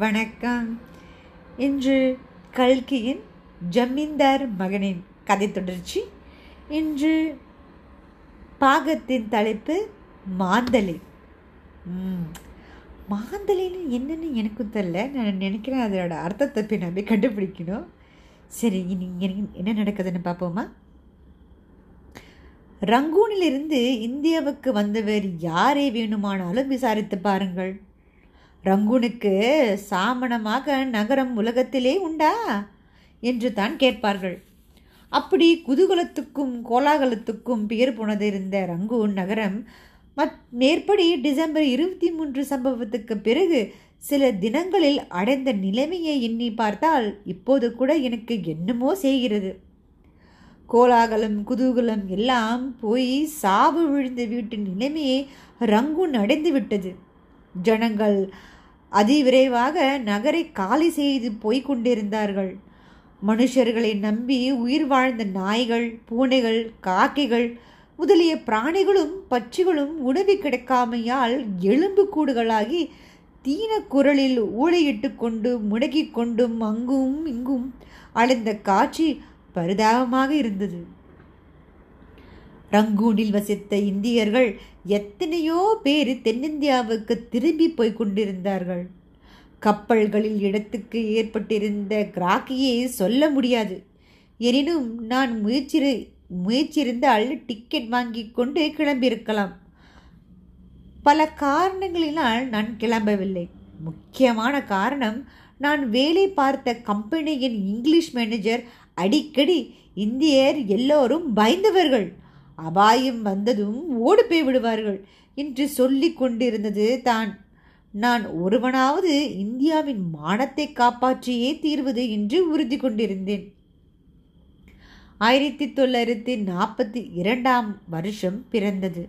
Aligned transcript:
வணக்கம். 0.00 0.66
இன்று 1.64 1.98
கல்கியின் 2.56 3.20
ஜமீன்தார் 3.74 4.44
மகனின் 4.58 4.98
கதை 5.28 5.46
தொடர்ச்சி. 5.50 6.00
இன்று 6.78 7.12
பாகத்தின் 8.62 9.30
தலைப்பு 9.34 9.76
மாந்தலை 10.40 10.96
மாந்தலின்னு 13.12 13.80
என்னென்னு 13.98 14.28
எனக்கும் 14.42 14.74
தெரில 14.76 15.06
நான் 15.14 15.42
நினைக்கிறேன் 15.44 15.86
அதோட 15.86 16.18
அர்த்தத்தை 16.26 16.64
போய் 16.64 16.82
நான் 16.84 17.00
கண்டுபிடிக்கணும். 17.12 17.86
சரி 18.58 18.82
இனி 18.96 19.08
என்ன 19.52 19.76
நடக்குதுன்னு 19.80 20.26
பார்ப்போமா? 20.28 20.66
ரங்கூனிலிருந்து 22.82 23.82
இந்தியாவுக்கு 24.08 24.72
வந்தவர் 24.82 25.28
யாரை 25.50 25.88
வேணுமானாலும் 25.98 26.72
விசாரித்து 26.76 27.18
பாருங்கள். 27.18 27.74
ரங்கூனுக்கு 28.66 29.32
சாமணமாக 29.90 30.76
நகரம் 30.88 31.32
உலகத்திலே 31.36 31.94
உண்டா? 31.98 32.32
என்று 33.22 33.48
தான் 33.52 33.74
கேட்பார்கள். 33.76 34.36
அப்படி 35.12 35.48
குதூகலத்துக்கும் 35.66 36.54
கோலாகலத்துக்கும் 36.70 37.62
பெயர் 37.66 37.94
போனது 37.94 38.26
இருந்த 38.26 38.56
ரங்கூன் 38.66 39.12
நகரம் 39.12 39.58
மத் 40.16 40.38
மேற்படி 40.50 41.06
டிசம்பர் 41.20 41.66
இருபத்தி 41.66 42.08
மூன்று 42.10 42.42
சம்பவத்துக்கு 42.50 43.14
பிறகு 43.22 43.60
சில 43.98 44.30
தினங்களில் 44.32 45.00
அடைந்த 45.08 45.50
நிலைமையை 45.52 46.14
எண்ணி 46.22 46.48
பார்த்தால் 46.52 47.06
இப்போது 47.24 47.66
கூட 47.74 47.90
எனக்கு 48.08 48.34
என்னமோ 48.44 48.90
செய்கிறது. 48.94 49.50
கோலாகலம் 50.66 51.38
குதூகலம் 51.48 52.06
எல்லாம் 52.06 52.62
போய் 52.80 53.10
சாவு 53.42 53.82
விழுந்த 53.90 54.22
வீட்டின் 54.24 54.66
நிலைமையை 54.72 55.18
ரங்கூன் 55.60 56.14
அடைந்து 56.22 56.52
விட்டது 56.52 56.90
ஜனங்கள் 57.62 58.18
அதிவிரைவாக 58.92 59.98
நகரை 60.02 60.52
காலி 60.52 60.88
செய்து 60.90 61.32
போய்க் 61.32 61.66
கொண்டிருந்தார்கள் 61.66 62.52
மனுஷர்களை 63.26 63.98
நம்பி 63.98 64.38
உயிர் 64.52 64.86
வாழ்ந்த 64.86 65.24
நாய்கள் 65.24 66.00
பூனைகள் 66.08 66.60
காக்கைகள் 66.80 67.46
முதலிய 67.98 68.32
பிராணிகளும் 68.46 69.14
பட்சிகளும் 69.30 69.94
உணவு 70.00 70.34
கிடைக்காமையால் 70.34 71.36
எலும்பு 71.60 72.04
கூடுகளாகி 72.14 72.90
தீன 73.42 73.78
குரலில் 73.88 74.40
ஊழையிட்டு 74.42 75.16
கொண்டு 75.16 75.50
முடக்கிக் 75.70 76.12
கொண்டும் 76.12 76.60
அங்கும் 76.60 77.26
இங்கும் 77.26 77.74
அலைந்த 78.12 78.52
காட்சி 78.60 79.08
பரிதாபமாக 79.52 80.30
இருந்தது. 80.34 80.80
ரங்கூனில் 82.70 83.30
வசித்த 83.30 83.76
இந்தியர்கள் 83.76 84.58
எத்தனையோ 84.84 85.78
பேர் 85.82 86.08
தென்னிந்தியாவுக்கு 86.08 87.28
திரும்பி 87.28 87.68
போய் 87.68 87.92
கொண்டிருந்தார்கள். 87.92 88.86
கப்பல்களில் 89.58 90.40
இடத்துக்கு 90.40 91.12
ஏற்பட்டிருந்த 91.12 92.08
கிராக்கியை 92.14 92.84
சொல்ல 92.84 93.30
முடியாது. 93.30 93.82
எனினும் 94.38 95.04
நான் 95.04 95.40
முயற்சி 95.40 95.78
முயற்சியிருந்தால் 96.46 97.42
டிக்கெட் 97.46 97.88
வாங்கி 97.88 98.30
கொண்டு 98.30 98.66
கிளம்பியிருக்கலாம். 98.66 99.52
பல 101.02 101.28
காரணங்களினால் 101.40 102.48
நான் 102.48 102.76
கிளம்பவில்லை. 102.78 103.48
முக்கியமான 103.84 104.62
காரணம் 104.62 105.24
நான் 105.58 105.90
வேலை 105.90 106.28
பார்த்த 106.28 106.74
கம்பெனியின் 106.74 107.66
இங்கிலீஷ் 107.66 108.12
மேனேஜர் 108.14 108.64
அடிக்கடி 108.94 109.74
இந்தியர் 109.94 110.66
எல்லோரும் 110.66 111.36
பயந்தவர்கள். 111.36 112.12
அபாயம் 112.56 113.22
வந்ததும் 113.22 113.78
ஓடு 113.98 114.24
போய் 114.24 114.42
விடுவார்கள் 114.42 115.04
என்று 115.34 115.68
சொல்லி 115.68 116.12
கொண்டிருந்தது 116.12 117.00
தான். 117.02 117.38
நான் 117.92 118.26
ஒருவனாவது 118.26 119.38
இந்தியாவின் 119.38 120.02
மானத்தை 120.12 120.66
காப்பாற்றியே 120.72 121.58
தீர்வது 121.58 122.10
என்று 122.10 122.38
உறுதி 122.50 122.76
கொண்டிருந்தேன். 122.76 123.44
ஆயிரத்தி 125.18 125.66
தொள்ளாயிரத்தி 125.66 126.34
நாற்பத்தி 126.50 127.10
இரண்டாம் 127.12 127.80
வருஷம் 127.90 128.44
பிறந்தது. 128.50 129.08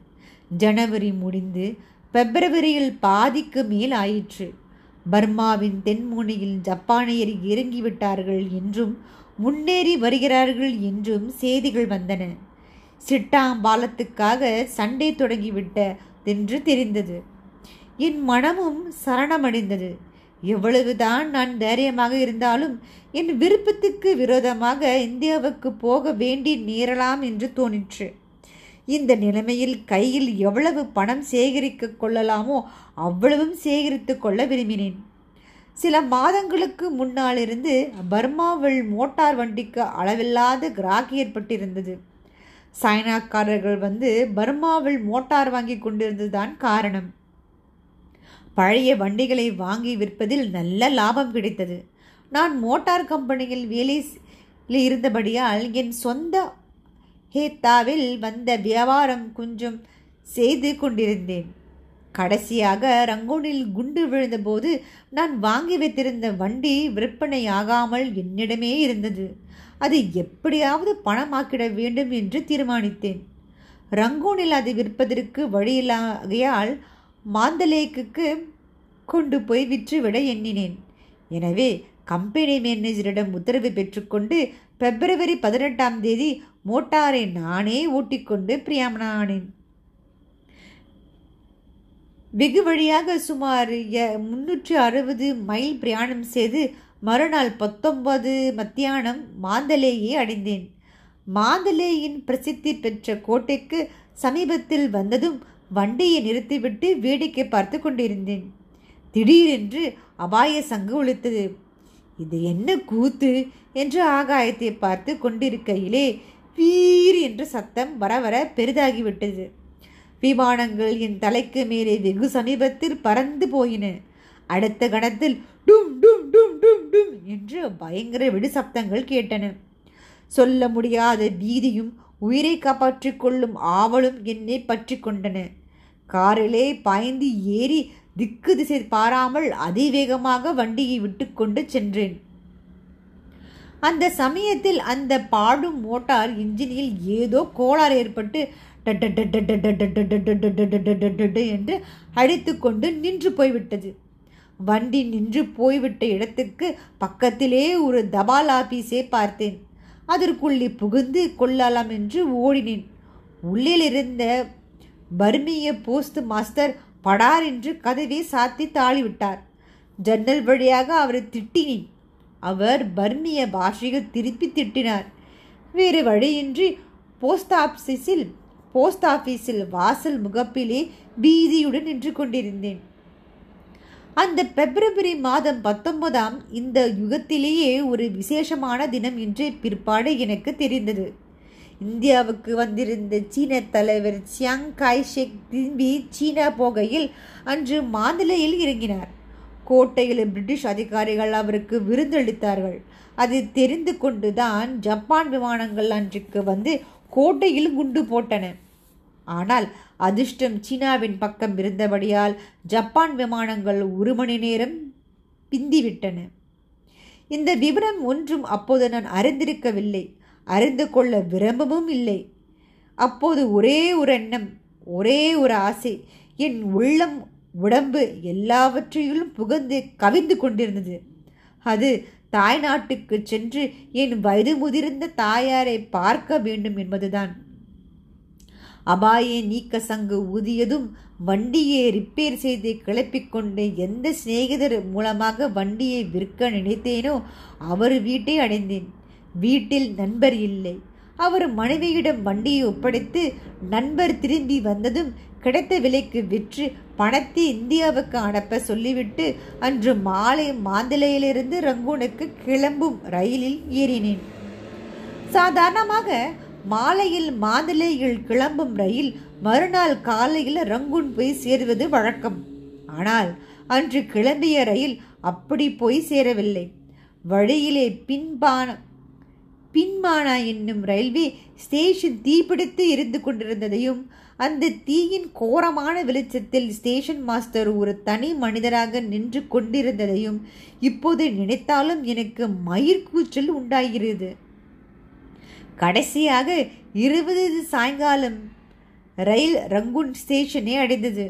ஜனவரி 0.57 1.11
முடிந்து 1.13 1.65
பிப்ரவரியில் 2.13 2.93
பாதிக்கு 2.99 3.63
மேல் 3.63 3.91
ஆயிற்று. 3.91 4.53
பர்மாவின் 5.11 5.77
தென்முனையில் 5.83 6.57
ஜப்பானியர் 6.61 7.33
இறங்கிவிட்டார்கள் 7.51 8.43
என்றும் 8.51 8.97
முன்னேறி 9.37 9.97
வருகிறார்கள் 9.97 10.79
என்றும் 10.79 11.29
செய்திகள் 11.29 11.87
வந்தன. 11.87 12.23
சிட்டாம்பாலத்துக்காக 13.05 14.51
சண்டை 14.77 15.09
தொடங்கிவிட்டதென்று 15.13 16.57
தெரிந்தது. 16.69 17.17
என் 18.07 18.19
மனமும் 18.29 18.81
சரணமடைந்தது. 19.05 19.89
எவ்வளவுதான் 20.43 21.27
நான் 21.29 21.53
தைரியமாக 21.57 22.13
இருந்தாலும் 22.17 22.75
என் 23.19 23.31
விருப்பத்துக்கு 23.37 24.09
விரோதமாக 24.15 24.81
இந்தியாவுக்கு 25.07 25.69
போக 25.85 26.11
வேண்டி 26.23 26.53
நேரலாம் 26.69 27.21
என்று 27.29 27.47
தோணிற்று. 27.59 28.07
இந்த 28.95 29.11
நிலைமையில் 29.23 29.77
கையில் 29.85 30.29
எவ்வளவு 30.47 30.81
பணம் 30.97 31.23
சேகரிக்க 31.31 31.89
கொள்ளலாமோ 32.01 32.57
அவ்வளவும் 33.07 33.55
சேகரித்து 33.63 34.13
கொள்ள 34.17 34.45
விரும்பினேன். 34.45 34.99
சில 35.77 35.95
மாதங்களுக்கு 36.13 36.85
முன்னாலிருந்து 36.99 37.73
பர்மாவில் 38.11 38.79
மோட்டார் 38.93 39.35
வண்டிக்கு 39.35 39.81
அளவில்லாத 40.01 40.69
கிராக்கி 40.77 41.23
ஏற்பட்டிருந்தது. 41.23 41.95
சைனாக்காரர்கள் 42.75 43.77
வந்து 43.77 44.09
பர்மாவில் 44.35 44.99
மோட்டார் 45.03 45.49
வாங்கி 45.49 45.77
கொண்டிருந்ததுதான் 45.77 46.53
காரணம். 46.57 47.09
பழைய 48.53 48.89
வண்டிகளை 48.95 49.47
வாங்கி 49.55 49.93
விற்பதில் 49.97 50.45
நல்ல 50.49 50.89
லாபம் 50.89 51.31
கிடைத்தது. 51.31 51.77
நான் 52.31 52.53
மோட்டார் 52.59 53.05
கம்பெனியில் 53.05 53.67
வேலை 53.67 53.97
இருந்தபடியால் 54.69 55.63
என் 55.73 55.93
சொந்த 56.05 56.35
ஹேத்தாவில் 57.35 58.07
வந்த 58.19 58.49
வியாபாரம் 58.67 59.27
கொஞ்சம் 59.33 59.77
செய்து 60.27 60.71
கொண்டிருந்தேன். 60.75 61.47
கடைசியாக 62.11 62.83
ரங்கோனில் 63.09 63.63
குண்டு 63.71 64.03
விழுந்தபோது 64.07 64.69
நான் 65.09 65.33
வாங்கி 65.39 65.77
வைத்திருந்த 65.77 66.27
வண்டி 66.31 66.75
விற்பனையாகாமல் 66.97 68.07
என்னிடமே 68.21 68.71
இருந்தது. 68.77 69.25
அதை 69.85 69.99
எப்படியாவது 70.23 70.91
பணமாக்கிட 71.07 71.63
வேண்டும் 71.79 72.11
என்று 72.19 72.39
தீர்மானித்தேன். 72.51 73.19
ரங்கூனில் 73.99 74.55
அதை 74.59 74.71
விற்பதற்கு 74.79 75.41
வழியில்லாகையால் 75.55 76.71
மாந்தலேக்குக்கு 77.25 78.27
கொண்டு 79.11 79.37
போய் 79.49 79.65
விற்றுவிட 79.71 80.17
எண்ணினேன். 80.33 80.75
எனவே 81.37 81.69
கம்பெனி 82.11 82.55
மேனேஜரிடம் 82.65 83.31
உத்தரவு 83.37 83.69
பெற்றுக்கொண்டு 83.77 84.37
பிப்ரவரி 84.81 85.35
பதினெட்டாம் 85.45 85.99
தேதி 86.05 86.29
மோட்டாரை 86.69 87.23
நானே 87.39 87.79
ஓட்டிக்கொண்டு 87.97 88.53
பிரியாமனானேன். 88.65 89.47
வெகு 92.39 92.61
வழியாக 92.67 93.17
சுமார் 93.27 93.71
முன்னூற்று 94.29 94.75
அறுபது 94.87 95.27
மைல் 95.49 95.79
பிரயாணம் 95.81 96.25
செய்து 96.35 96.61
மறுநாள் 96.99 97.51
பத்தொன்பது 97.51 98.53
மத்தியானம் 98.55 99.21
மாந்தலேயை 99.43 100.11
அடைந்தேன். 100.11 100.65
மாந்தலேயின் 101.33 102.17
பிரசித்தி 102.25 102.75
பெற்ற 102.75 103.15
கோட்டைக்கு 103.17 103.89
சமீபத்தில் 104.13 104.89
வந்ததும் 104.89 105.37
வண்டியை 105.69 106.19
நிறுத்திவிட்டு 106.21 106.99
வேடிக்கை 106.99 107.45
பார்த்து 107.47 107.79
கொண்டிருந்தேன். 107.79 108.45
திடீரென்று 109.11 109.83
அபாய 110.15 110.61
சங்கு 110.61 111.03
ஒழித்தது 111.03 111.43
இது 112.17 112.41
என்ன 112.41 112.77
கூத்து? 112.77 113.31
என்று 113.73 113.99
ஆகாயத்தை 114.09 114.77
பார்த்து 114.79 115.13
கொண்டிருக்கையிலே 115.13 116.05
வீர் 116.57 117.19
என்று 117.21 117.45
சத்தம் 117.45 117.97
வர 117.97 118.19
வர 118.19 118.35
பெரிதாகிவிட்டது. 118.55 119.45
விமானங்கள் 120.19 120.99
என் 120.99 121.19
தலைக்கு 121.19 121.65
மேலே 121.65 121.97
வெகு 121.97 122.29
சமீபத்தில் 122.29 123.01
பறந்து 123.01 123.47
போயின. 123.47 123.85
அடுத்த 124.47 124.89
கணத்தில் 124.89 125.37
டும் 125.67 125.91
டும் 125.99 126.25
டும் 126.31 126.53
டும் 126.59 126.83
டும் 126.89 127.13
என்று 127.25 127.61
பயங்கர 127.77 128.29
வெடி 128.29 128.49
சப்தங்கள் 128.53 129.09
கேட்டன 129.09 129.53
சொல்ல 130.31 130.67
முடியாத 130.67 131.29
பீதியும் 131.39 131.91
உயிரை 132.19 132.57
காப்பாற்றிக் 132.57 133.19
கொள்ளும் 133.19 133.55
ஆவலும் 133.75 134.19
என்னை 134.23 134.57
பற்றி 134.61 134.95
கொண்டன 134.95 135.37
காரிலே 136.09 136.65
பாய்ந்து 136.81 137.27
ஏறி 137.55 137.79
திக்கு 138.15 138.51
திசை 138.55 138.79
பாராமல் 138.87 139.49
அதிவேகமாக 139.59 140.53
வண்டியை 140.53 140.97
விட்டுக்கொண்டு 140.99 141.61
சென்றேன் 141.65 142.15
அந்த 143.79 144.05
சமயத்தில் 144.13 144.79
அந்த 144.85 145.13
பாடும் 145.25 145.79
மோட்டார் 145.81 146.31
இன்ஜினில் 146.37 146.93
ஏதோ 147.17 147.41
கோளாறு 147.53 147.97
ஏற்பட்டு 147.97 148.39
என்று 151.51 151.75
அடித்துக்கொண்டு 152.13 152.87
நின்று 152.97 153.29
போய்விட்டது 153.33 153.89
வண்டி 154.57 155.03
நின்று 155.03 155.45
போய்விட்ட 155.45 156.05
இடத்துக்கு 156.05 156.77
பக்கத்திலே 156.97 157.75
ஒரு 157.75 158.09
தபால் 158.09 158.47
ஆபீஸை 158.47 159.07
பார்த்தேன். 159.09 159.65
அதற்குள்ளே 160.05 160.69
புகுந்து 160.69 161.35
கொள்ளலாம் 161.35 161.89
என்று 161.89 162.19
ஓடினேன். 162.37 162.85
உள்ளிலிருந்த 163.53 164.45
பர்மிய 165.19 165.83
போஸ்ட் 165.83 166.19
மாஸ்டர் 166.19 166.77
படார் 167.01 167.43
என்று 167.43 167.77
கதவை 167.77 168.23
சாத்தி 168.31 168.65
தாளிவிட்டார். 168.73 169.37
ஜன்னல் 169.97 170.43
வழியாக 170.43 170.95
அவரை 170.95 171.21
திட்டினேன். 171.21 171.85
அவர் 172.39 172.93
பர்மிய 172.93 173.49
பாஷையில் 173.51 174.11
திருப்பி 174.11 174.47
திட்டினார். 174.47 175.05
வேறு 175.73 176.03
வழியின்றி 176.03 176.77
போஸ்ட் 177.19 177.53
ஆஃபீஸில் 177.53 178.27
போஸ்ட் 178.71 179.05
ஆஃபீஸில் 179.05 179.69
வாசல் 179.69 180.23
முகப்பிலே 180.25 180.89
பீதியுடன் 181.21 181.83
நின்று 181.83 182.11
கொண்டிருந்தேன். 182.11 182.79
அந்த 184.21 184.41
பிப்ரவரி 184.57 185.11
மாதம் 185.25 185.59
பத்தொன்பதாம் 185.65 186.37
இந்த 186.59 186.79
யுகத்திலேயே 186.99 187.71
ஒரு 187.89 188.05
விசேஷமான 188.11 188.87
தினம் 188.93 189.17
என்று 189.25 189.45
பிற்பாடு 189.63 190.11
எனக்கு 190.25 190.51
தெரிந்தது. 190.61 191.05
இந்தியாவுக்கு 191.81 192.51
வந்திருந்த 192.55 193.15
சீன 193.33 193.59
தலைவர் 193.75 194.19
சியாங் 194.33 194.67
காய் 194.75 195.03
திரும்பி 195.51 195.89
சீனா 196.09 196.47
போகையில் 196.61 197.07
அன்று 197.43 197.77
மாந்தலையில் 197.95 198.55
இறங்கினார். 198.63 199.11
கோட்டையில் 199.63 200.23
பிரிட்டிஷ் 200.33 200.67
அதிகாரிகள் 200.73 201.33
அவருக்கு 201.41 201.77
விருந்தளித்தார்கள். 201.89 202.79
அது 203.23 203.37
தெரிந்து 203.59 203.93
கொண்டுதான் 203.97 204.71
ஜப்பான் 204.79 205.29
விமானங்கள் 205.29 205.91
அன்றைக்கு 205.97 206.41
வந்து 206.43 206.73
கோட்டையில் 207.09 207.75
குண்டு 207.75 208.03
போட்டன. 208.13 208.45
ஆனால் 209.27 209.67
அதிர்ஷ்டம் 209.97 210.63
சீனாவின் 210.63 211.17
பக்கம் 211.17 211.57
இருந்தபடியால் 211.57 212.39
ஜப்பான் 212.63 213.15
விமானங்கள் 213.15 213.83
ஒரு 213.83 214.15
மணி 214.15 214.37
நேரம் 214.37 214.75
பிந்திவிட்டன. 215.51 216.17
இந்த 217.27 217.55
விவரம் 217.55 218.03
ஒன்றும் 218.03 218.43
அப்போது 218.43 218.89
நான் 218.89 219.05
அறிந்திருக்கவில்லை. 219.05 220.15
அறிந்து 220.43 220.89
கொள்ள 220.89 221.19
விரும்பவும் 221.19 221.87
இல்லை. 221.87 222.31
அப்போது 222.95 223.51
ஒரே 223.51 223.93
ஒரு 223.93 224.13
எண்ணம் 224.13 224.49
ஒரே 224.85 225.35
ஒரு 225.35 225.53
ஆசை. 225.53 226.05
என் 226.35 226.63
உள்ளம் 226.63 227.29
உடம்பு 227.53 228.21
எல்லாவற்றையும் 228.21 229.31
புகழ்ந்து 229.31 229.83
கவிந்து 229.97 230.37
கொண்டிருந்தது. 230.37 231.01
அது 231.65 231.89
தாய் 232.29 232.59
நாட்டுக்கு 232.59 233.21
சென்று 233.23 233.73
என் 233.91 234.19
வயது 234.19 234.55
முதிர்ந்த 234.55 235.07
தாயாரை 235.07 235.79
பார்க்க 235.79 236.37
வேண்டும் 236.37 236.77
என்பதுதான். 236.77 237.45
அபாய 238.93 239.39
நீக்க 239.51 239.79
சங்கு 239.89 240.17
ஊதியதும் 240.35 240.87
வண்டியை 241.29 241.81
ரிப்பேர் 241.97 242.37
செய்து 242.43 242.71
கிளப்பிக்கொண்டு 242.85 243.63
எந்த 243.85 244.07
சிநேகிதர் 244.19 244.77
மூலமாக 244.93 245.47
வண்டியை 245.57 246.01
விற்க 246.15 246.49
நினைத்தேனோ 246.57 247.15
அவர் 247.73 247.95
வீட்டை 248.07 248.35
அடைந்தேன். 248.45 248.87
வீட்டில் 249.35 249.87
நண்பர் 250.01 250.37
இல்லை. 250.49 250.75
அவர் 251.25 251.45
மனைவியிடம் 251.59 252.21
வண்டியை 252.27 252.61
ஒப்படைத்து 252.71 253.21
நண்பர் 253.73 254.13
திரும்பி 254.23 254.57
வந்ததும் 254.69 255.11
கிடைத்த 255.43 255.73
விலைக்கு 255.83 256.19
விற்று 256.31 256.65
பணத்தை 256.99 257.43
இந்தியாவுக்கு 257.55 258.17
அனுப்ப 258.27 258.59
சொல்லிவிட்டு 258.69 259.25
அன்று 259.67 259.91
மாலை 260.07 260.47
மாந்தலையிலிருந்து 260.67 261.59
ரங்கூனுக்கு 261.67 262.25
கிளம்பும் 262.45 262.97
ரயிலில் 263.15 263.59
ஏறினேன். 263.81 264.23
சாதாரணமாக 265.35 266.09
மாலையில் 266.71 267.29
மாந்தலையில் 267.43 268.23
கிளம்பும் 268.27 268.73
ரயில் 268.81 269.11
மறுநாள் 269.45 269.95
காலையில் 270.07 270.59
ரங்கூன் 270.71 271.09
போய் 271.17 271.39
சேருவது 271.43 271.85
வழக்கம். 271.95 272.39
ஆனால் 272.97 273.29
அன்று 273.75 273.99
கிளம்பிய 274.13 274.57
ரயில் 274.71 274.95
அப்படி 275.31 275.65
போய் 275.81 275.99
சேரவில்லை. 276.09 276.65
வழியிலே 277.25 277.87
பின்பான 278.09 278.67
பின்மானா 279.73 280.35
என்னும் 280.51 280.83
ரயில்வே 280.89 281.25
ஸ்டேஷன் 281.63 282.15
தீப்பிடித்து 282.27 282.83
இருந்து 282.93 283.19
கொண்டிருந்ததையும் 283.25 284.01
அந்த 284.45 284.71
தீயின் 284.87 285.27
கோரமான 285.39 285.95
வெளிச்சத்தில் 286.07 286.67
ஸ்டேஷன் 286.77 287.21
மாஸ்டர் 287.29 287.69
ஒரு 287.81 287.93
தனி 288.07 288.29
மனிதராக 288.43 289.01
நின்று 289.11 289.41
கொண்டிருந்ததையும் 289.53 290.39
இப்போது 290.89 291.23
நினைத்தாலும் 291.39 292.03
எனக்கு 292.13 292.43
மயிர்கூச்சல் 292.69 293.51
உண்டாகிறது. 293.59 294.29
கடைசியாக 295.81 296.49
இருபது 297.05 297.43
சாயங்காலம் 297.71 298.37
ரயில் 299.17 299.57
ரங்கூன் 299.73 300.11
ஸ்டேஷனை 300.21 300.73
அடைந்தது. 300.83 301.25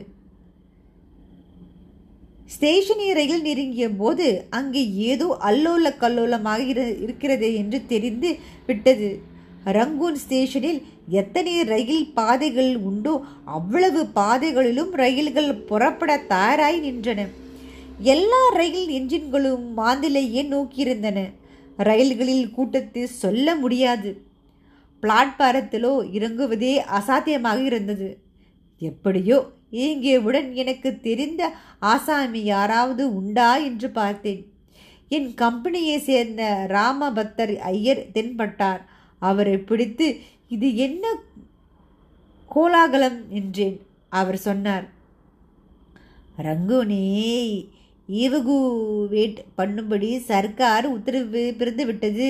ஸ்டேஷனை 2.55 3.07
ரயில் 3.17 3.41
நெருங்கிய 3.41 3.88
போது 4.01 4.27
அங்கே 4.49 4.83
ஏதோ 5.11 5.27
அல்லோல 5.49 5.88
கல்லோலமாக 6.03 6.61
இருக்கிறது 7.05 7.47
என்று 7.55 7.79
தெரிந்து 7.85 8.29
விட்டது. 8.67 9.09
ரங்கூன் 9.77 10.17
ஸ்டேஷனில் 10.23 10.79
எத்தனை 11.21 11.53
ரயில் 11.63 12.05
பாதைகள் 12.13 12.71
உண்டோ 12.89 13.13
அவ்வளவு 13.57 14.01
பாதைகளிலும் 14.19 14.93
ரயில்கள் 15.01 15.51
புறப்பட 15.69 16.11
தயாராய் 16.33 16.79
நின்றன. 16.85 17.21
எல்லா 18.13 18.41
ரயில் 18.59 18.88
என்ஜின்களும் 19.00 19.65
மாந்திலேயே 19.79 20.43
நோக்கியிருந்தன. 20.53 21.19
ரயில்களில் 21.89 22.53
கூட்டத்தை 22.55 23.03
சொல்ல 23.23 23.55
முடியாது. 23.55 24.11
பிளாட்பாரத்திலோ 25.01 25.94
இறங்குவதே 26.17 26.73
அசாத்தியமாக 26.97 27.59
இருந்தது. 27.63 28.09
எப்படியோ 28.81 29.38
இயங்கியவுடன் 29.71 30.53
எனக்கு 30.53 30.99
தெரிந்த 30.99 31.51
ஆசாமி 31.79 32.44
யாராவது 32.44 33.15
உண்டா 33.15 33.57
என்று 33.57 33.89
பார்த்தேன். 33.89 34.41
என் 35.09 35.33
கம்பெனியை 35.33 35.97
சேர்ந்த 35.99 36.44
ராமபத்தர் 36.69 37.55
ஐயர் 37.55 38.03
தென்பட்டார். 38.13 38.81
அவரை 39.19 39.57
பிடித்து 39.57 40.07
இது 40.47 40.75
என்ன 40.75 41.05
கோலாகலம்? 42.50 43.19
என்றேன். 43.29 43.77
அவர் 44.09 44.38
சொன்னார் 44.38 44.85
ரங்குனே 46.43 47.03
ஈவகுவேட் 48.09 49.39
பண்ணும்படி 49.57 50.09
சர்க்கார் 50.17 50.85
உத்தரவு 50.85 51.55
பிறந்துவிட்டது. 51.59 52.29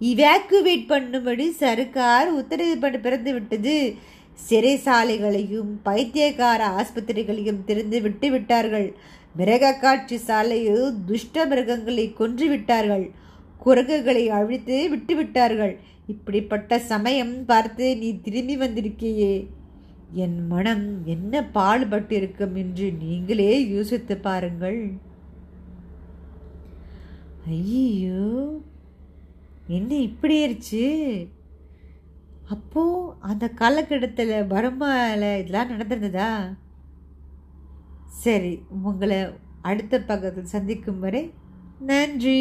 இவாக்குவேட் 0.00 0.84
பண்ணும்படி 0.90 1.46
சர்க்கார் 1.62 2.28
உத்தரவு 2.40 2.98
பிறந்து 3.06 3.32
விட்டது. 3.36 3.76
சிறைசாலைகளையும் 4.48 5.70
பைத்தியக்கார 5.82 6.60
ஆஸ்பத்திரிகளையும் 6.80 7.64
திறந்து 7.64 8.00
விட்டு 8.00 8.30
விட்டார்கள். 8.30 8.88
மிருக 9.34 9.72
காட்சி 9.72 10.16
சாலையில் 10.18 10.84
துஷ்ட 11.08 11.46
மிருகங்களை 11.46 12.12
கொன்று 12.12 12.46
விட்டார்கள். 12.48 13.06
குரங்குகளை 13.64 14.24
அழித்து 14.28 14.76
விட்டு 14.88 15.14
விட்டார்கள். 15.16 15.74
இப்படிப்பட்ட 16.06 16.78
சமயம் 16.92 17.34
பார்த்து 17.44 17.86
நீ 17.96 18.20
திரும்பி 18.20 18.56
வந்திருக்கியே. 18.56 19.34
என் 20.24 20.38
மனம் 20.46 20.86
என்ன 21.04 21.42
பாடுபட்டிருக்கும் 21.54 22.54
என்று 22.54 22.86
நீங்களே 23.02 23.52
யோசித்து 23.74 24.16
பாருங்கள். 24.28 24.80
ஐயோ 27.56 28.24
என்ன 29.76 29.94
இப்படி 30.08 30.34
ஆயிடுச்சு 30.40 30.84
அப்போது 32.52 33.14
அந்த 33.30 33.44
காலகட்டத்தில் 33.60 34.32
பர்மாவில் 34.52 35.26
இதெல்லாம் 35.40 35.70
நடந்திருந்ததா? 35.72 36.30
சரி 38.22 38.52
உங்களை 38.82 39.18
அடுத்த 39.62 40.00
பக்கத்தில் 40.00 40.52
சந்திக்கும் 40.54 41.02
வரை 41.04 41.22
நன்றி. 41.90 42.40